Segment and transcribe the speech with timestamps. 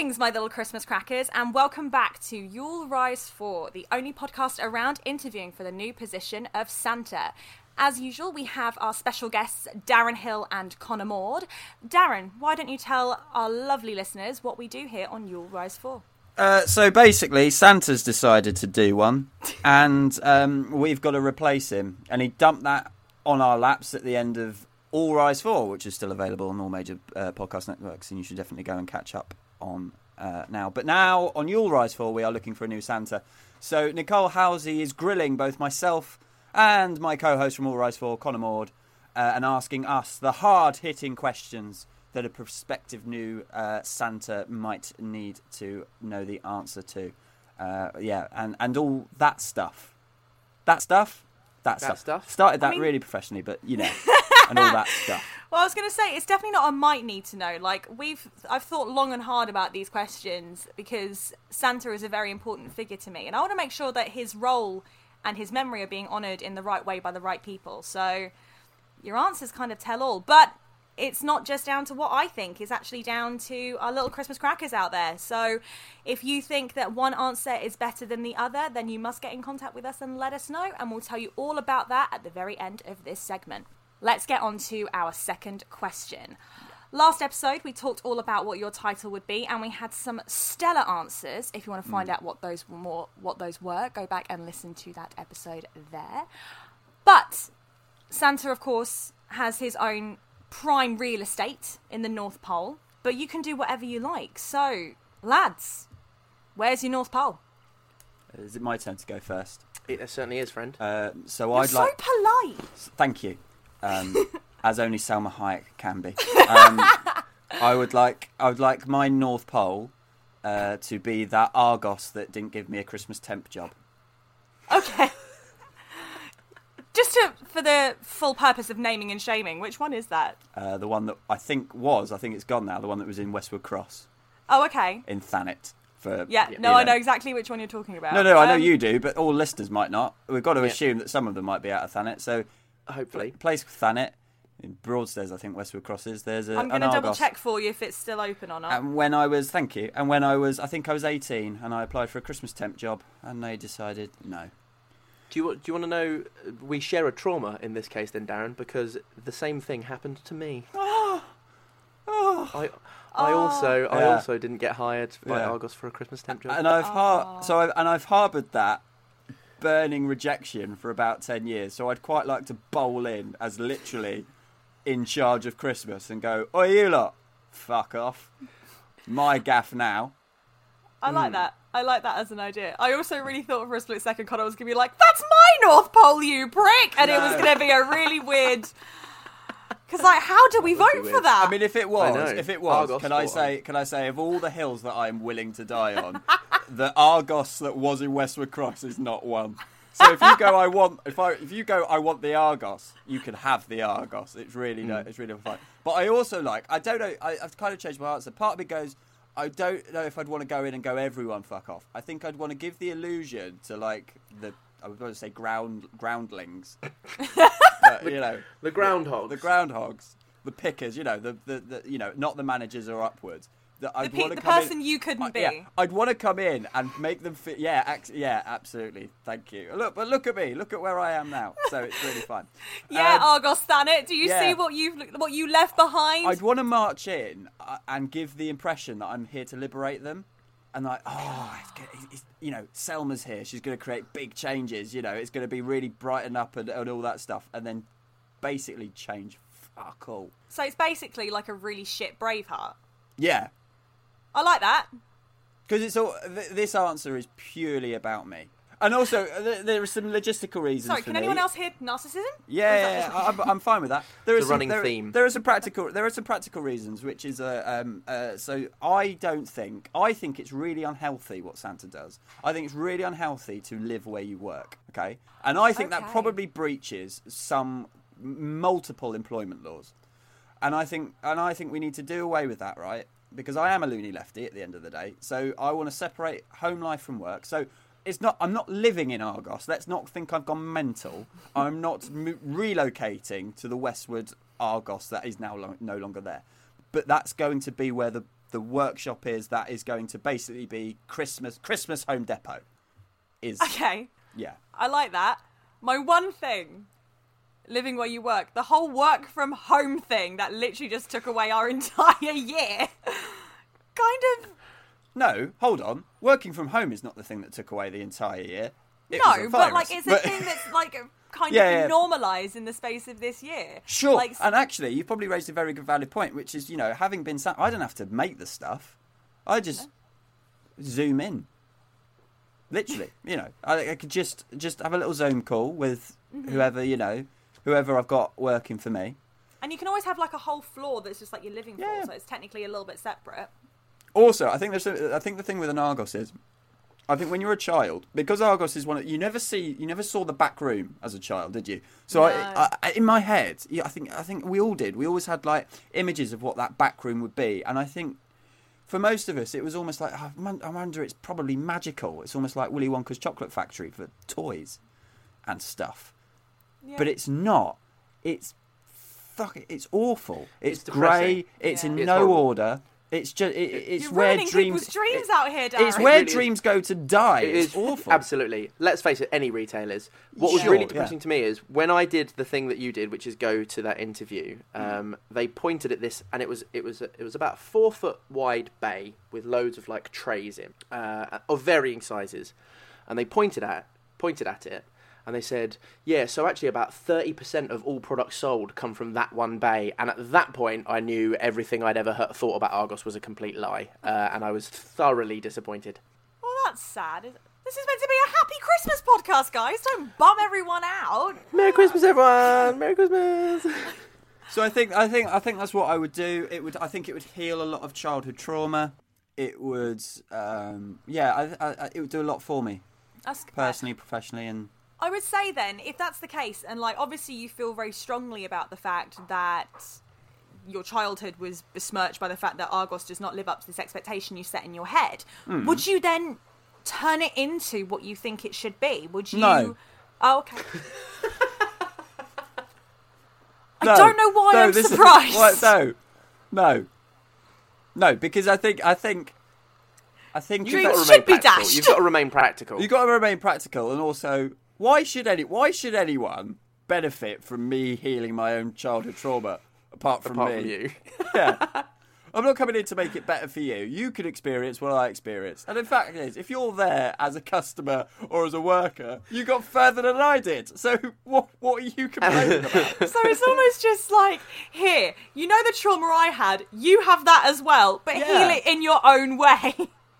[0.00, 4.58] Greetings, my little Christmas crackers, and welcome back to Yule Rise 4, the only podcast
[4.58, 7.34] around interviewing for the new position of Santa.
[7.76, 11.44] As usual, we have our special guests, Darren Hill and Connor Maud.
[11.86, 15.76] Darren, why don't you tell our lovely listeners what we do here on Yule Rise
[15.76, 16.00] 4?
[16.38, 19.30] Uh, so basically, Santa's decided to do one,
[19.66, 21.98] and um, we've got to replace him.
[22.08, 22.90] And he dumped that
[23.26, 26.58] on our laps at the end of All Rise 4, which is still available on
[26.58, 30.44] all major uh, podcast networks, and you should definitely go and catch up on uh,
[30.48, 30.70] now.
[30.70, 33.22] But now, on Yule Rise 4, we are looking for a new Santa.
[33.60, 36.18] So Nicole Housey is grilling both myself
[36.54, 38.70] and my co host from All Rise 4, Connor Maud,
[39.14, 44.92] uh, and asking us the hard hitting questions that a prospective new uh, Santa might
[44.98, 47.12] need to know the answer to.
[47.58, 49.94] Uh, yeah, and, and all that stuff.
[50.64, 51.24] That stuff?
[51.62, 51.98] That, That stuff.
[51.98, 52.30] stuff?
[52.30, 53.90] Started that I mean- really professionally, but you know,
[54.48, 55.24] and all that stuff.
[55.50, 57.56] Well, I was going to say it's definitely not a might need to know.
[57.60, 62.30] Like we've, I've thought long and hard about these questions because Santa is a very
[62.30, 64.84] important figure to me, and I want to make sure that his role
[65.24, 67.82] and his memory are being honoured in the right way by the right people.
[67.82, 68.30] So
[69.02, 70.54] your answers kind of tell all, but
[70.96, 72.60] it's not just down to what I think.
[72.60, 75.18] It's actually down to our little Christmas crackers out there.
[75.18, 75.58] So
[76.04, 79.32] if you think that one answer is better than the other, then you must get
[79.32, 82.08] in contact with us and let us know, and we'll tell you all about that
[82.12, 83.66] at the very end of this segment.
[84.00, 86.36] Let's get on to our second question.
[86.92, 90.20] Last episode, we talked all about what your title would be, and we had some
[90.26, 91.50] stellar answers.
[91.54, 94.26] If you want to find out what those were more, what those were, go back
[94.28, 96.24] and listen to that episode there.
[97.04, 97.50] But
[98.08, 103.28] Santa, of course, has his own prime real estate in the North Pole, but you
[103.28, 104.38] can do whatever you like.
[104.38, 104.90] So,
[105.22, 105.86] lads,
[106.56, 107.38] where's your North Pole?
[108.36, 109.64] Is it my turn to go first?
[109.86, 110.76] It certainly is, friend.
[110.80, 111.98] Uh, so You're I'd so like.
[111.98, 112.68] polite.
[112.96, 113.38] Thank you.
[113.82, 114.14] Um,
[114.64, 116.10] as only Salma Hayek can be.
[116.48, 116.80] Um,
[117.60, 118.30] I would like.
[118.38, 119.90] I would like my North Pole
[120.44, 123.70] uh, to be that Argos that didn't give me a Christmas temp job.
[124.70, 125.10] Okay.
[126.92, 130.36] Just to, for the full purpose of naming and shaming, which one is that?
[130.56, 132.10] Uh, the one that I think was.
[132.10, 132.80] I think it's gone now.
[132.80, 134.08] The one that was in Westwood Cross
[134.48, 135.02] Oh, okay.
[135.06, 135.72] in Thanet.
[135.98, 138.14] For Yeah, you no, I know exactly which one you're talking about.
[138.14, 140.14] No, no, I know Um, you do, but all listeners might not.
[140.28, 140.66] We've got to Yeah.
[140.66, 142.20] assume that some of them might be out of Thanet.
[142.20, 142.44] So,
[142.92, 143.32] Hopefully.
[143.38, 144.12] place Thanet
[144.62, 146.22] in Broadstairs, I think Westwood Cross is.
[146.24, 147.18] There's a, I'm going to double Argos.
[147.18, 148.72] check for you if it's still open or not.
[148.72, 149.90] And when I was, thank you.
[149.94, 152.52] And when I was, I think I was 18, and I applied for a Christmas
[152.52, 154.50] temp job, and they decided no.
[155.30, 156.24] Do you, do you want to know?
[156.60, 160.34] We share a trauma in this case, then, Darren, because the same thing happened to
[160.34, 160.64] me.
[160.74, 161.24] Oh,
[162.08, 162.50] oh.
[162.52, 162.68] I,
[163.14, 165.50] I also, I also didn't get hired by Yeah.
[165.50, 166.54] Argos for a Christmas temp job.
[166.56, 168.82] And I've har- so I've, and I've harboured that
[169.60, 171.74] burning rejection for about 10 years.
[171.74, 174.24] So I'd quite like to bowl in as literally
[174.84, 177.14] in charge of Christmas and go, "Oh, you lot,
[177.50, 178.30] fuck off,
[179.06, 180.12] my gaff now."
[181.02, 181.32] I like hmm.
[181.34, 181.54] that.
[181.72, 182.74] I like that as an idea.
[182.78, 185.22] I also really thought for a split second Connor was going to be like, "That's
[185.22, 188.66] my North Pole, you prick," and it was going to be a really weird.
[189.90, 191.46] Because like, how do we vote for that?
[191.48, 193.82] I mean, if it was, if it was, Argos can I fought say, can I
[193.82, 196.22] say, of all the hills that I'm willing to die on,
[196.70, 199.56] the Argos that was in Westwood Cross is not one.
[199.92, 202.92] So if you go, I want, if I, if you go, I want the Argos,
[203.06, 204.36] you can have the Argos.
[204.36, 204.88] It's really, hmm.
[204.88, 205.58] no, it's really fun.
[205.84, 208.30] But I also like, I don't know, I, I've kind of changed my answer.
[208.30, 208.96] Part of me goes,
[209.36, 211.84] I don't know if I'd want to go in and go everyone fuck off.
[211.94, 215.18] I think I'd want to give the illusion to like the, I was going to
[215.18, 216.78] say ground groundlings,
[217.36, 219.30] but, you know, the groundhog.
[219.30, 220.14] the groundhogs,
[220.44, 223.48] the pickers, you know, the, the, the you know, not the managers or upwards.
[223.80, 225.40] That the I'd pe- want to the come person in, you couldn't I- be.
[225.40, 227.58] Yeah, I'd want to come in and make them fit.
[227.58, 229.08] Yeah, ac- yeah, absolutely.
[229.24, 229.70] Thank you.
[229.74, 230.54] Look, but look at me.
[230.54, 231.54] Look at where I am now.
[231.70, 232.46] So it's really fun.
[232.90, 234.06] Yeah, Um, Argos Thanet.
[234.06, 234.40] Do you yeah.
[234.40, 236.26] see what you've what you left behind?
[236.26, 240.02] I'd want to march in uh, and give the impression that I'm here to liberate
[240.02, 240.24] them.
[240.74, 241.82] And like, oh, it's.
[241.94, 243.44] It's, it's- you know, Salma's here.
[243.44, 244.94] She's going to create big changes.
[244.94, 247.48] You know, it's going to be really brighten up and, and all that stuff.
[247.52, 247.82] And then
[248.40, 249.38] basically change
[249.76, 250.30] fuck all.
[250.48, 252.74] So it's basically like a really shit Braveheart.
[253.18, 253.48] Yeah,
[254.34, 254.86] I like that.
[255.66, 256.14] Because it's all.
[256.34, 258.48] Th- this answer is purely about me,
[258.80, 260.86] and also uh, th- there are some logistical reasons.
[260.86, 261.18] Sorry, for can me.
[261.18, 262.24] anyone else hear narcissism?
[262.48, 264.04] Yeah, yeah, yeah, I- I'm, I'm fine with that.
[264.24, 265.12] There It's are a some, running there, theme.
[265.12, 265.92] There are some practical.
[265.92, 270.12] There are some practical reasons, which is uh, um, uh, so I don't think I
[270.12, 272.18] think it's really unhealthy what Santa does.
[272.42, 274.76] I think it's really unhealthy to live where you work.
[274.90, 277.86] Okay, and I think that probably breaches some
[278.20, 279.94] multiple employment laws.
[280.62, 283.06] And I think and I think we need to do away with that, right?
[283.34, 285.14] Because I am a loony lefty at the end of the day.
[285.20, 287.46] So I want to separate home life from work.
[287.46, 287.66] So
[288.04, 289.68] it's not I'm not living in Argos.
[289.68, 291.26] Let's not think I've gone mental.
[291.54, 296.42] I'm not mo- relocating to the Westwood Argos that is now lo- no longer there.
[296.92, 300.66] But that's going to be where the the workshop is that is going to basically
[300.66, 302.60] be Christmas Christmas Home Depot.
[303.42, 304.54] Is Okay, yeah.
[304.74, 305.40] I like that.
[305.80, 306.86] My one thing,
[307.70, 311.50] living where you work, the whole work from home thing that literally just took away
[311.50, 312.88] our entire year.
[313.94, 314.50] kind of
[315.14, 316.04] No, hold on.
[316.20, 318.70] Working from home is not the thing that took away the entire year.
[319.10, 320.96] It no, but like it's a But- thing that's like
[321.32, 321.86] kind Yeah, of yeah.
[321.88, 323.80] normalised in the space of this year.
[323.86, 326.76] Sure, Like, and actually, you've probably raised a very good valid point, which is, you
[326.76, 328.96] know, having been sat, I don't have to make the stuff.
[329.46, 329.88] I just
[330.82, 331.46] zoom in.
[332.72, 336.52] Literally, you know, I, I could just just have a little Zoom call with Mm-hmm.
[336.52, 337.26] whoever, you know,
[337.64, 339.16] whoever I've got working for me.
[339.62, 341.88] and you can always have like a whole floor that's just like your living floor,
[341.96, 342.04] Yeah.
[342.04, 343.48] so it's technically a little bit separate.
[344.14, 346.32] Also, I think there's, a, I think the thing with an Argos is,
[347.08, 349.86] I think when you're a child, because Argos is one, of, you never see, you
[349.86, 351.80] never saw the back room as a child, did you?
[352.06, 352.26] So No.
[352.28, 354.96] I, I, in my head, yeah, I think, I think we all did.
[354.96, 358.16] We always had like images of what that back room would be, and I think
[358.86, 360.32] for most of us, it was almost like oh,
[360.64, 362.22] I wonder it's probably magical.
[362.22, 364.78] It's almost like Willy Wonka's chocolate factory for toys
[365.46, 366.12] and stuff,
[366.86, 366.96] Yeah.
[366.98, 367.76] but it's not.
[368.24, 368.54] It's
[369.34, 369.56] fuck.
[369.56, 370.48] it, It's awful.
[370.60, 371.42] It's, It's grey.
[371.42, 371.44] depressing.
[371.60, 372.34] It's in It's no horrible.
[372.34, 372.82] order.
[373.10, 373.56] It's just.
[373.56, 374.86] It, it's You're where dreams.
[374.86, 375.88] dreams it- out here, Darren.
[375.88, 376.32] it's where really is.
[376.32, 377.40] dreams go to die.
[377.40, 378.12] It's awful.
[378.12, 378.70] Absolutely.
[378.78, 380.10] Let's face it, any retailers.
[380.36, 380.88] What was Sure, really yeah.
[380.88, 383.64] depressing to me is when I did the thing that you did, which is go
[383.64, 384.58] to that interview.
[384.76, 384.92] Mm.
[384.98, 387.90] Um, they pointed at this, and it was it was it was about a four
[387.90, 392.52] foot wide bay with loads of like trays in, uh, of varying sizes,
[393.08, 393.86] and they pointed at
[394.18, 394.84] pointed at it.
[395.26, 399.32] And they said, yeah, so actually about 30% of all products sold come from that
[399.32, 399.92] one bay.
[399.98, 403.20] And at that point, I knew everything I'd ever heard, thought about Argos was a
[403.20, 403.88] complete lie.
[404.02, 406.00] Uh, and I was thoroughly disappointed.
[406.42, 407.22] Well, that's sad.
[407.64, 409.80] This is meant to be a happy Christmas podcast, guys.
[409.82, 411.34] Don't bum everyone out.
[411.52, 412.78] Merry Christmas, everyone!
[412.78, 413.66] Merry Christmas!
[414.52, 416.48] So I think I think I think that's what I would do.
[416.50, 418.94] It would I think it would heal a lot of childhood trauma.
[419.36, 420.02] It would
[420.32, 422.80] um, yeah I, I, I- it would do a lot for me
[423.24, 424.68] That's personally, professionally, and
[425.02, 428.44] I would say then, if that's the case, and like obviously you feel very strongly
[428.44, 429.66] about the fact that
[430.68, 433.78] your childhood was besmirched by the fact that Argos does not live up to this
[433.78, 435.64] expectation you set in your head, Hmm.
[435.66, 436.36] would you then
[436.84, 439.08] turn it into what you think it should be?
[439.10, 439.38] Would you?
[439.40, 439.76] No.
[440.20, 440.58] Oh, okay.
[443.82, 445.34] I No, don't know why no, I'm this is- surprised.
[445.34, 445.94] what- no,
[446.52, 446.86] no,
[447.94, 449.32] no, because I think I think
[450.34, 451.56] I think You if It that's- should be practical.
[451.64, 451.74] dashed.
[451.76, 452.80] You've got to remain practical.
[452.80, 454.50] You've got to remain practical, and also
[454.80, 456.56] why should any why should anyone
[456.88, 459.60] benefit from me healing my own childhood trauma
[459.92, 460.60] apart from apart me?
[460.62, 460.90] from you.
[461.34, 461.82] Yeah.
[462.32, 463.74] I'm not coming in to make it better for you.
[463.84, 465.64] You can experience what I experienced.
[465.68, 469.20] And in fact, it is, if you're there as a customer or as a worker,
[469.32, 470.78] you got further than I did.
[470.78, 473.08] So what what are you complaining about?
[473.08, 474.40] So it's almost just like,
[474.70, 478.26] here, you know the trauma I had, you have that as well, but Yeah.
[478.48, 479.74] heal it in your own way.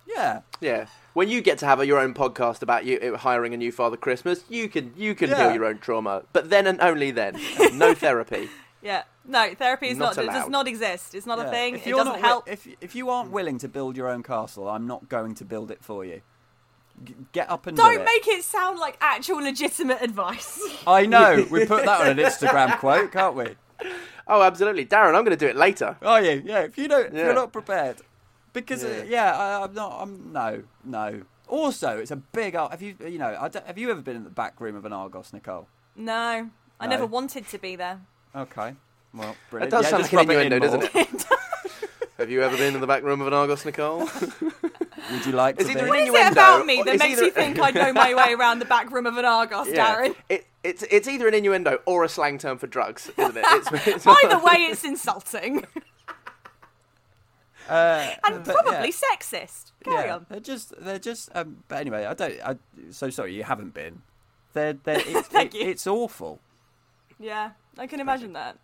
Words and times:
Yeah. 0.07 0.41
yeah. 0.61 0.87
When 1.13 1.29
you 1.29 1.41
get 1.41 1.59
to 1.59 1.67
have 1.67 1.85
your 1.85 1.99
own 1.99 2.15
podcast 2.15 2.63
about 2.63 2.85
you 2.85 3.17
hiring 3.17 3.53
a 3.53 3.57
new 3.57 3.73
Father 3.73 3.97
Christmas, 3.97 4.45
you 4.49 4.69
can 4.69 4.93
you 4.97 5.15
can 5.15 5.31
Yeah. 5.31 5.47
heal 5.47 5.55
your 5.55 5.65
own 5.67 5.79
trauma, 5.79 6.23
but 6.33 6.51
then 6.51 6.67
and 6.67 6.81
only 6.81 7.11
then. 7.11 7.39
No 7.75 7.95
therapy. 8.05 8.49
yeah. 8.83 9.03
No, 9.27 9.53
therapy 9.55 9.89
is 9.89 9.99
Not 9.99 10.17
not, 10.17 10.25
it 10.25 10.29
does 10.29 10.49
not 10.49 10.67
exist. 10.67 11.15
It's 11.15 11.27
not 11.27 11.39
a 11.39 11.49
thing. 11.51 11.75
If 11.75 11.83
It 11.87 11.91
you're 11.91 11.99
doesn't 11.99 12.13
not 12.13 12.21
wi- 12.23 12.29
help. 12.29 12.49
if 12.49 12.67
if 12.81 12.95
you 12.95 13.11
aren't 13.11 13.31
willing 13.31 13.59
to 13.59 13.69
build 13.69 13.97
your 13.97 14.09
own 14.09 14.23
castle, 14.23 14.69
I'm 14.69 14.87
not 14.87 15.09
going 15.09 15.35
to 15.37 15.45
build 15.45 15.71
it 15.71 15.85
for 15.85 16.05
you. 16.05 16.23
G- 17.05 17.15
get 17.33 17.51
up 17.51 17.67
and 17.67 17.77
do 17.77 17.83
Don't 17.83 18.01
it. 18.01 18.05
make 18.05 18.27
it 18.29 18.45
sound 18.45 18.79
like 18.79 18.97
actual 19.01 19.39
legitimate 19.39 20.01
advice. 20.03 20.61
I 20.87 21.07
know. 21.07 21.47
We 21.51 21.67
put 21.75 21.85
that 21.85 22.01
on 22.01 22.09
an 22.09 22.17
Instagram 22.19 22.79
quote, 22.79 23.11
can't 23.13 23.35
we? 23.35 23.57
Oh, 24.29 24.43
absolutely, 24.43 24.87
Darren. 24.87 25.15
I'm 25.15 25.25
going 25.25 25.31
to 25.31 25.37
do 25.37 25.49
it 25.49 25.57
later. 25.57 25.97
Are 26.03 26.23
you? 26.23 26.43
Yeah. 26.45 26.61
If 26.61 26.79
you 26.79 26.87
don't, 26.89 27.07
if 27.09 27.15
you're 27.15 27.35
not 27.35 27.53
prepared, 27.53 27.97
because 28.53 28.83
Yeah. 28.83 28.91
uh, 28.91 29.03
yeah, 29.05 29.37
I, 29.39 29.65
I'm 29.65 29.75
not. 29.75 29.99
I'm 30.01 30.33
no, 30.33 30.63
no. 30.85 31.23
Also, 31.49 31.99
it's 31.99 32.11
a 32.11 32.17
big. 32.17 32.55
Have 32.55 32.81
you, 32.83 32.95
you 33.05 33.19
know, 33.19 33.37
I 33.41 33.49
don't- 33.49 33.67
have 33.67 33.77
you 33.79 33.91
ever 33.91 34.01
been 34.01 34.17
in 34.17 34.25
the 34.25 34.31
back 34.31 34.61
room 34.61 34.77
of 34.77 34.85
an 34.85 34.93
Argos, 34.93 35.33
Nicole? 35.33 35.67
No, 35.97 36.49
I 36.79 36.87
never 36.87 37.07
wanted 37.07 37.49
to 37.49 37.59
be 37.59 37.77
there. 37.77 38.01
Okay. 38.35 38.75
Well, 39.13 39.29
That 39.29 39.37
brilliant. 39.51 39.71
does 39.73 39.85
yeah, 39.87 39.91
sound 39.91 40.03
just 40.05 40.13
like 40.13 40.23
an 40.23 40.29
rub 40.29 40.37
it 40.37 40.47
in 40.47 40.53
innuendo, 40.53 40.79
doesn't 40.81 40.97
it? 40.97 41.25
Have 42.19 42.31
you 42.31 42.43
ever 42.43 42.57
been 42.57 42.75
in 42.75 42.81
the 42.81 42.87
back 42.87 43.03
room 43.03 43.21
of 43.23 43.27
an 43.27 43.33
Argos, 43.33 43.65
Nicole? 43.65 44.01
Would 45.11 45.27
you 45.27 45.33
like 45.33 45.59
Is 45.61 45.67
to 45.67 45.73
either 45.73 45.81
be? 45.81 45.87
an 45.87 45.89
What 45.89 45.99
is 45.99 46.05
it 46.05 46.09
Innuendo, 46.09 46.33
about 46.33 46.67
me 46.67 46.77
that 46.85 46.99
makes 46.99 47.05
either- 47.05 47.25
you 47.25 47.31
think 47.33 47.59
I 47.59 47.71
know 47.71 47.93
my 47.93 48.15
way 48.15 48.33
around 48.35 48.59
the 48.61 48.65
back 48.67 48.93
room 48.93 49.07
of 49.07 49.17
an 49.17 49.25
Argos, 49.25 49.67
Darren? 49.69 50.15
It, 50.29 50.47
it's 50.63 50.85
it's 50.91 51.09
either 51.09 51.27
an 51.27 51.35
innuendo 51.35 51.81
or 51.87 52.05
a 52.05 52.09
slang 52.09 52.39
term 52.39 52.59
for 52.59 52.67
drugs, 52.69 53.11
isn't 53.17 53.37
it? 53.37 53.45
It's, 53.49 53.69
it's 53.89 54.07
Either 54.07 54.39
way, 54.39 54.69
it's 54.71 54.85
insulting 54.85 55.65
Uh, 57.71 58.15
and 58.25 58.45
but, 58.45 58.55
probably 58.57 58.89
yeah. 58.89 59.15
sexist. 59.17 59.73
Carry 59.85 60.07
yeah, 60.09 60.17
on. 60.17 60.27
they're 60.29 60.41
just 60.41 60.75
they're 60.81 60.99
just. 60.99 61.31
Um, 61.35 61.63
but 61.69 61.79
anyway, 61.79 62.05
I 62.05 62.15
don't. 62.15 62.35
I, 62.45 62.57
so 62.91 63.11
sorry, 63.11 63.35
you 63.35 63.45
haven't 63.45 63.75
been. 63.75 64.03
They're 64.53 64.73
they're. 64.75 65.01
It's, 65.07 65.29
Thank 65.29 65.55
it- 65.55 65.61
you. 65.61 65.69
it's 65.69 65.87
awful. 65.87 66.41
Yeah, 67.19 67.51
I 67.79 67.87
can 67.87 68.01
imagine 68.01 68.33
that. 68.33 68.59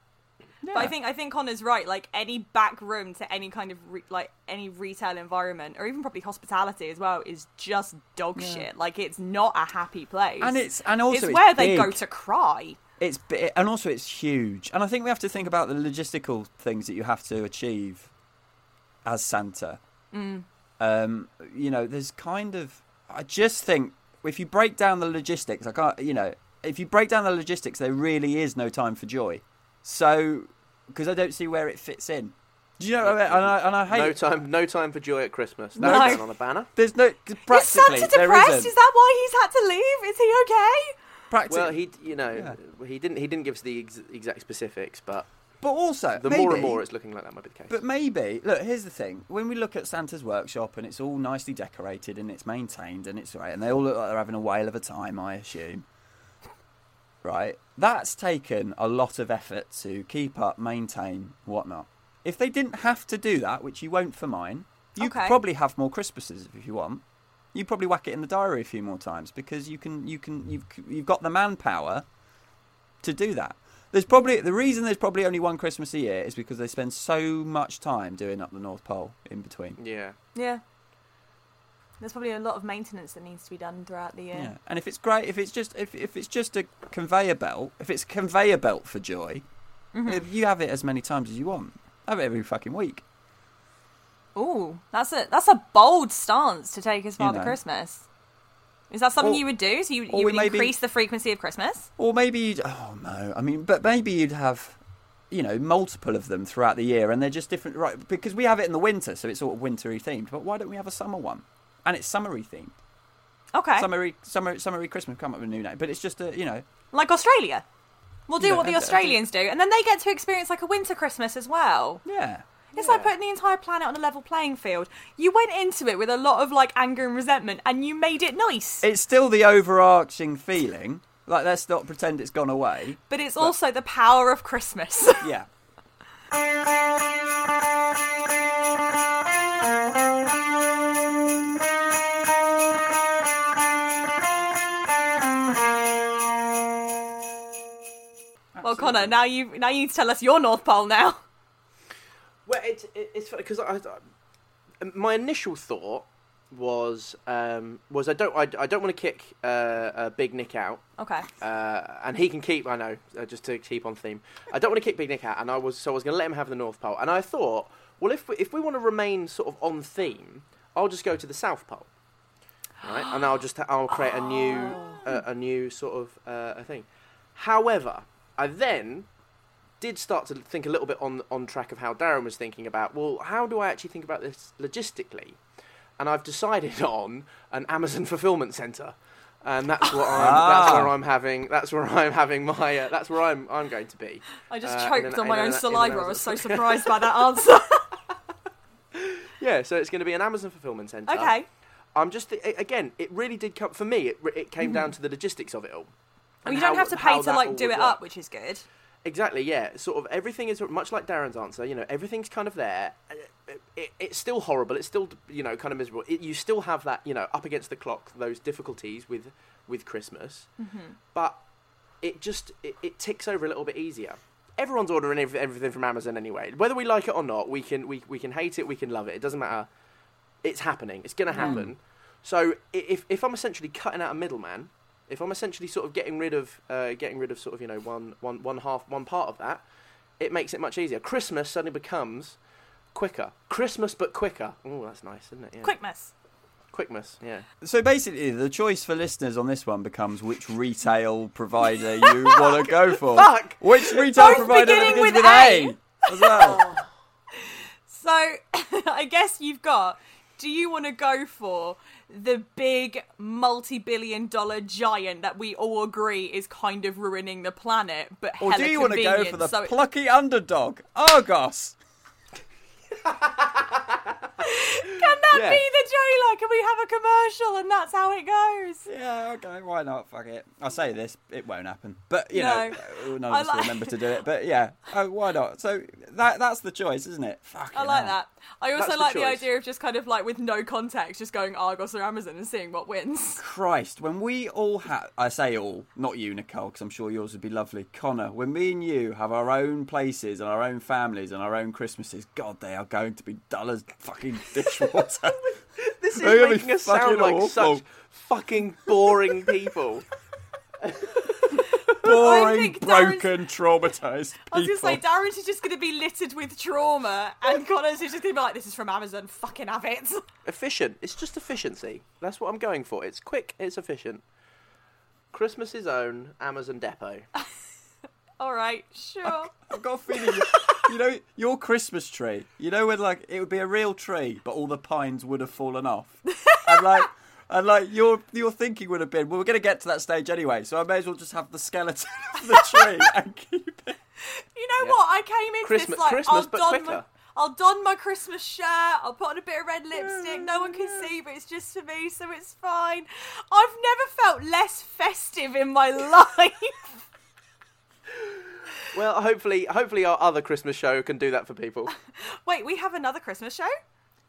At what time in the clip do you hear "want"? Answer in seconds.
66.74-67.02, 91.46-91.72, 158.82-158.96, 164.70-164.82, 168.60-168.74, 252.24-252.64, 260.70-260.84, 268.80-268.92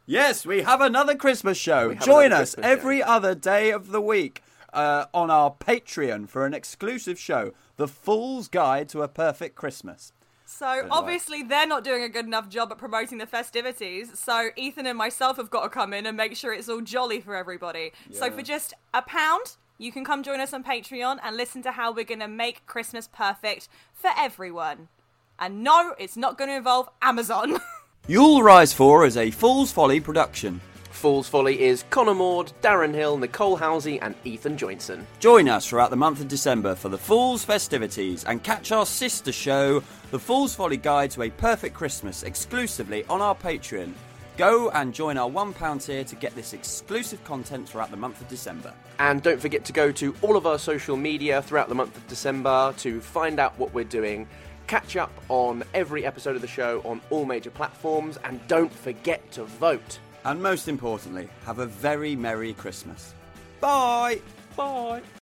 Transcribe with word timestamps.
Yes, 0.06 0.46
we 0.46 0.62
have 0.64 0.82
another 0.82 1.16
Christmas 1.16 1.58
show. 1.58 1.94
Join 1.94 2.28
another 2.28 2.44
us 2.44 2.56
Christmas 2.56 2.66
every 2.66 3.04
other 3.04 3.36
day 3.36 3.72
of 3.72 3.92
the 3.92 4.02
week 4.02 4.42
uh, 4.74 5.06
on 5.14 5.30
our 5.30 5.52
Patreon 5.52 6.30
for 6.30 6.46
an 6.46 6.54
exclusive 6.54 7.20
show, 7.20 7.54
The 7.78 7.88
Fool's 7.88 8.48
Guide 8.48 8.90
to 8.90 9.02
a 9.02 9.08
Perfect 9.08 9.56
Christmas. 9.56 10.14
So 10.46 10.88
obviously 10.90 11.44
they're 11.44 11.68
not 11.68 11.84
doing 11.84 12.04
a 12.04 12.10
good 12.10 12.26
enough 12.26 12.48
job 12.48 12.72
at 12.72 12.78
promoting 12.78 13.18
the 13.18 13.26
festivities. 13.26 14.18
So 14.18 14.50
Ethan 14.56 14.86
and 14.88 14.98
myself 14.98 15.36
have 15.36 15.50
got 15.50 15.64
to 15.64 15.70
come 15.70 15.94
in 15.94 16.06
and 16.06 16.16
make 16.16 16.38
sure 16.38 16.54
it's 16.54 16.70
all 16.70 16.80
jolly 16.80 17.20
for 17.20 17.36
everybody. 17.36 17.92
So 18.12 18.32
for 18.32 18.42
just 18.42 18.74
a 18.94 19.02
pound, 19.02 19.58
you 19.78 19.92
can 19.92 20.04
come 20.04 20.24
join 20.24 20.40
us 20.40 20.54
on 20.54 20.64
Patreon 20.64 21.20
and 21.24 21.38
listen 21.38 21.62
to 21.64 21.72
how 21.72 21.92
we're 21.92 22.04
going 22.04 22.20
to 22.20 22.28
make 22.28 22.66
Christmas 22.66 23.08
perfect 23.08 23.70
for 23.94 24.12
everyone. 24.18 24.88
And 25.40 25.64
no, 25.64 25.94
it's 26.00 26.18
not 26.18 26.38
going 26.38 26.50
to 26.50 26.58
involve 26.58 26.90
Amazon. 27.02 27.60
Yule 28.08 28.42
Rise 28.42 28.74
4 28.74 29.06
is 29.06 29.18
a 29.18 29.32
Fool's 29.32 29.72
Folly 29.72 30.00
production. 30.00 30.62
Fool's 30.90 31.30
Folly 31.30 31.62
is 31.62 31.84
Connor 31.92 32.16
Maud, 32.16 32.52
Darren 32.64 32.94
Hill, 32.94 33.18
Nicole 33.18 33.60
Housey, 33.60 34.00
and 34.02 34.16
Ethan 34.24 34.58
Joinson. 34.58 35.06
Join 35.20 35.48
us 35.48 35.68
throughout 35.68 35.92
the 35.92 35.96
month 35.96 36.20
of 36.20 36.28
December 36.28 36.74
for 36.74 36.90
the 36.90 36.98
Fool's 36.98 37.46
festivities 37.46 38.24
and 38.24 38.42
catch 38.42 38.72
our 38.72 38.86
sister 38.86 39.32
show, 39.32 39.84
The 40.10 40.18
Fool's 40.18 40.56
Folly 40.56 40.78
Guide 40.78 41.12
to 41.12 41.22
a 41.22 41.30
Perfect 41.30 41.76
Christmas, 41.76 42.24
exclusively 42.24 43.06
on 43.10 43.22
our 43.22 43.36
Patreon. 43.36 43.94
Go 44.38 44.70
and 44.70 44.94
join 44.94 45.18
our 45.18 45.28
£1 45.28 45.84
tier 45.84 46.04
to 46.04 46.16
get 46.16 46.36
this 46.36 46.54
exclusive 46.54 47.24
content 47.24 47.68
throughout 47.68 47.90
the 47.90 47.98
month 47.98 48.22
of 48.22 48.28
December. 48.28 48.72
And 49.00 49.24
don't 49.24 49.42
forget 49.42 49.66
to 49.66 49.74
go 49.74 49.92
to 49.94 50.16
all 50.22 50.38
of 50.38 50.46
our 50.46 50.60
social 50.60 50.96
media 50.96 51.42
throughout 51.42 51.70
the 51.70 51.76
month 51.76 51.98
of 51.98 52.06
December 52.06 52.72
to 52.78 53.02
find 53.02 53.40
out 53.40 53.58
what 53.58 53.74
we're 53.74 53.84
doing. 53.84 54.28
Catch 54.68 54.96
up 54.96 55.12
on 55.30 55.64
every 55.74 56.06
episode 56.06 56.36
of 56.36 56.44
the 56.44 56.48
show 56.48 56.82
on 56.86 57.02
all 57.10 57.26
major 57.26 57.50
platforms, 57.50 58.20
and 58.26 58.40
don't 58.48 58.72
forget 58.72 59.32
to 59.32 59.44
vote. 59.44 59.98
And 60.24 60.44
most 60.44 60.68
importantly, 60.68 61.30
have 61.46 61.58
a 61.58 61.66
very 61.66 62.16
Merry 62.16 62.54
Christmas. 62.54 63.16
Bye! 63.60 64.22
Bye. 64.56 65.02